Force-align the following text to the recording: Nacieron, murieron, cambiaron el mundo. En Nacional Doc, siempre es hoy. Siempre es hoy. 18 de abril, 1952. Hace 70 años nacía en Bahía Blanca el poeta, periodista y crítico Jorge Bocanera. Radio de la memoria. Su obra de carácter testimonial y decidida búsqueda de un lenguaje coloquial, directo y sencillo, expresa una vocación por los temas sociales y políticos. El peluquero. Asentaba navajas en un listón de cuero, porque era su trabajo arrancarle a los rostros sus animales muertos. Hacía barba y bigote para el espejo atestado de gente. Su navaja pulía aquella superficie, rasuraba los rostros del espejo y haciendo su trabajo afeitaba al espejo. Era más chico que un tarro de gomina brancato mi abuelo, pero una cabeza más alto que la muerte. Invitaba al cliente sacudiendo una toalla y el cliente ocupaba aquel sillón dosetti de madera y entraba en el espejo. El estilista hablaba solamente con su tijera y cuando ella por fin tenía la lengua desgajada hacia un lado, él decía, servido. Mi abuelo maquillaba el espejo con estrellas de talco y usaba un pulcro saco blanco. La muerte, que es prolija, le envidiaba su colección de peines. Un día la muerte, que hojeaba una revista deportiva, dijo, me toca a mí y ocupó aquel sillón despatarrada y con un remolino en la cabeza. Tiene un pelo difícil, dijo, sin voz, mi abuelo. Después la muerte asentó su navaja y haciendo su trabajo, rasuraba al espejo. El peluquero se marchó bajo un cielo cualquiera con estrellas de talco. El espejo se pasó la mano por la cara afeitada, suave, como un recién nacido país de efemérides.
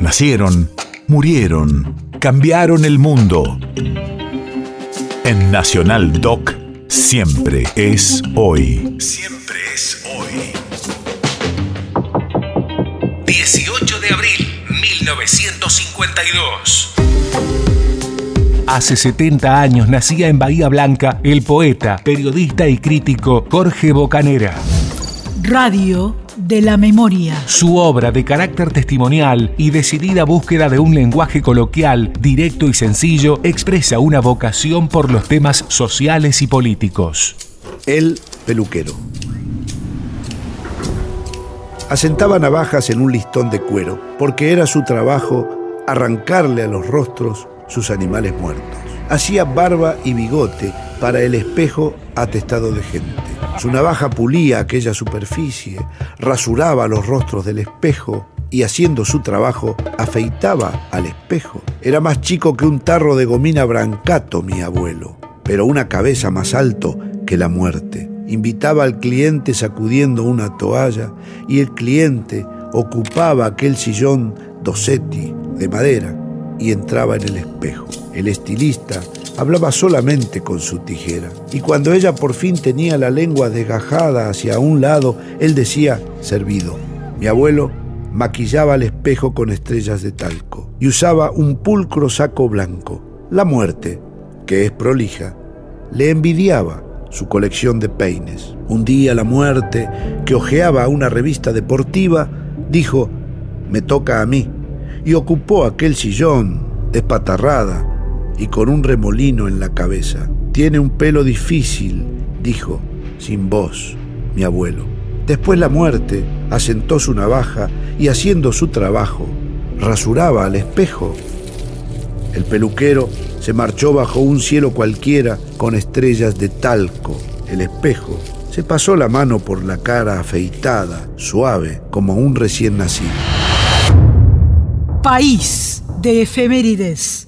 Nacieron, 0.00 0.68
murieron, 1.08 1.94
cambiaron 2.20 2.86
el 2.86 2.98
mundo. 2.98 3.58
En 5.24 5.50
Nacional 5.50 6.22
Doc, 6.22 6.54
siempre 6.88 7.64
es 7.76 8.22
hoy. 8.34 8.96
Siempre 8.98 9.58
es 9.74 10.02
hoy. 10.16 10.52
18 13.26 14.00
de 14.00 14.08
abril, 14.08 14.48
1952. 14.70 16.94
Hace 18.68 18.96
70 18.96 19.60
años 19.60 19.90
nacía 19.90 20.28
en 20.28 20.38
Bahía 20.38 20.70
Blanca 20.70 21.20
el 21.22 21.42
poeta, 21.42 21.96
periodista 22.02 22.66
y 22.66 22.78
crítico 22.78 23.46
Jorge 23.50 23.92
Bocanera. 23.92 24.54
Radio 25.42 26.16
de 26.40 26.62
la 26.62 26.76
memoria. 26.76 27.34
Su 27.46 27.76
obra 27.76 28.12
de 28.12 28.24
carácter 28.24 28.72
testimonial 28.72 29.54
y 29.56 29.70
decidida 29.70 30.24
búsqueda 30.24 30.68
de 30.68 30.78
un 30.78 30.94
lenguaje 30.94 31.42
coloquial, 31.42 32.12
directo 32.18 32.66
y 32.66 32.74
sencillo, 32.74 33.40
expresa 33.42 33.98
una 33.98 34.20
vocación 34.20 34.88
por 34.88 35.10
los 35.10 35.28
temas 35.28 35.64
sociales 35.68 36.42
y 36.42 36.46
políticos. 36.46 37.36
El 37.86 38.18
peluquero. 38.46 38.94
Asentaba 41.88 42.38
navajas 42.38 42.90
en 42.90 43.00
un 43.00 43.12
listón 43.12 43.50
de 43.50 43.60
cuero, 43.60 44.00
porque 44.18 44.52
era 44.52 44.66
su 44.66 44.84
trabajo 44.84 45.48
arrancarle 45.86 46.62
a 46.62 46.68
los 46.68 46.86
rostros 46.86 47.48
sus 47.68 47.90
animales 47.90 48.32
muertos. 48.40 48.78
Hacía 49.08 49.44
barba 49.44 49.96
y 50.04 50.14
bigote 50.14 50.72
para 51.00 51.20
el 51.20 51.34
espejo 51.34 51.94
atestado 52.14 52.70
de 52.72 52.82
gente. 52.82 53.29
Su 53.60 53.70
navaja 53.70 54.08
pulía 54.08 54.58
aquella 54.58 54.94
superficie, 54.94 55.84
rasuraba 56.18 56.88
los 56.88 57.06
rostros 57.06 57.44
del 57.44 57.58
espejo 57.58 58.26
y 58.48 58.62
haciendo 58.62 59.04
su 59.04 59.20
trabajo 59.20 59.76
afeitaba 59.98 60.88
al 60.90 61.04
espejo. 61.04 61.60
Era 61.82 62.00
más 62.00 62.22
chico 62.22 62.56
que 62.56 62.64
un 62.64 62.80
tarro 62.80 63.16
de 63.16 63.26
gomina 63.26 63.66
brancato 63.66 64.40
mi 64.40 64.62
abuelo, 64.62 65.18
pero 65.42 65.66
una 65.66 65.88
cabeza 65.88 66.30
más 66.30 66.54
alto 66.54 66.98
que 67.26 67.36
la 67.36 67.50
muerte. 67.50 68.10
Invitaba 68.28 68.84
al 68.84 68.98
cliente 68.98 69.52
sacudiendo 69.52 70.22
una 70.22 70.56
toalla 70.56 71.12
y 71.46 71.60
el 71.60 71.72
cliente 71.72 72.46
ocupaba 72.72 73.44
aquel 73.44 73.76
sillón 73.76 74.36
dosetti 74.62 75.34
de 75.56 75.68
madera 75.68 76.16
y 76.58 76.72
entraba 76.72 77.16
en 77.16 77.24
el 77.24 77.36
espejo. 77.36 77.88
El 78.14 78.28
estilista 78.28 79.02
hablaba 79.40 79.72
solamente 79.72 80.42
con 80.42 80.60
su 80.60 80.80
tijera 80.80 81.30
y 81.50 81.60
cuando 81.60 81.94
ella 81.94 82.14
por 82.14 82.34
fin 82.34 82.60
tenía 82.60 82.98
la 82.98 83.08
lengua 83.08 83.48
desgajada 83.48 84.28
hacia 84.28 84.58
un 84.58 84.82
lado, 84.82 85.16
él 85.40 85.54
decía, 85.54 85.98
servido. 86.20 86.76
Mi 87.18 87.26
abuelo 87.26 87.70
maquillaba 88.12 88.74
el 88.74 88.82
espejo 88.82 89.32
con 89.32 89.48
estrellas 89.48 90.02
de 90.02 90.12
talco 90.12 90.68
y 90.78 90.88
usaba 90.88 91.30
un 91.30 91.56
pulcro 91.56 92.10
saco 92.10 92.50
blanco. 92.50 93.02
La 93.30 93.46
muerte, 93.46 93.98
que 94.46 94.66
es 94.66 94.72
prolija, 94.72 95.34
le 95.90 96.10
envidiaba 96.10 96.84
su 97.08 97.26
colección 97.26 97.80
de 97.80 97.88
peines. 97.88 98.54
Un 98.68 98.84
día 98.84 99.14
la 99.14 99.24
muerte, 99.24 99.88
que 100.26 100.34
hojeaba 100.34 100.86
una 100.86 101.08
revista 101.08 101.54
deportiva, 101.54 102.28
dijo, 102.70 103.08
me 103.70 103.80
toca 103.80 104.20
a 104.20 104.26
mí 104.26 104.50
y 105.02 105.14
ocupó 105.14 105.64
aquel 105.64 105.96
sillón 105.96 106.60
despatarrada 106.92 107.90
y 108.38 108.46
con 108.48 108.68
un 108.68 108.82
remolino 108.82 109.48
en 109.48 109.60
la 109.60 109.70
cabeza. 109.74 110.28
Tiene 110.52 110.78
un 110.78 110.90
pelo 110.90 111.24
difícil, 111.24 112.04
dijo, 112.42 112.80
sin 113.18 113.50
voz, 113.50 113.96
mi 114.34 114.42
abuelo. 114.42 114.84
Después 115.26 115.58
la 115.58 115.68
muerte 115.68 116.24
asentó 116.50 116.98
su 116.98 117.14
navaja 117.14 117.68
y 117.98 118.08
haciendo 118.08 118.52
su 118.52 118.68
trabajo, 118.68 119.26
rasuraba 119.78 120.46
al 120.46 120.56
espejo. 120.56 121.14
El 122.34 122.44
peluquero 122.44 123.08
se 123.40 123.52
marchó 123.52 123.92
bajo 123.92 124.20
un 124.20 124.40
cielo 124.40 124.72
cualquiera 124.72 125.38
con 125.56 125.74
estrellas 125.74 126.38
de 126.38 126.48
talco. 126.48 127.20
El 127.48 127.60
espejo 127.60 128.18
se 128.50 128.64
pasó 128.64 128.96
la 128.96 129.08
mano 129.08 129.38
por 129.38 129.64
la 129.64 129.78
cara 129.78 130.20
afeitada, 130.20 131.08
suave, 131.16 131.80
como 131.90 132.14
un 132.14 132.34
recién 132.34 132.76
nacido 132.76 133.10
país 135.02 135.82
de 136.02 136.22
efemérides. 136.22 137.19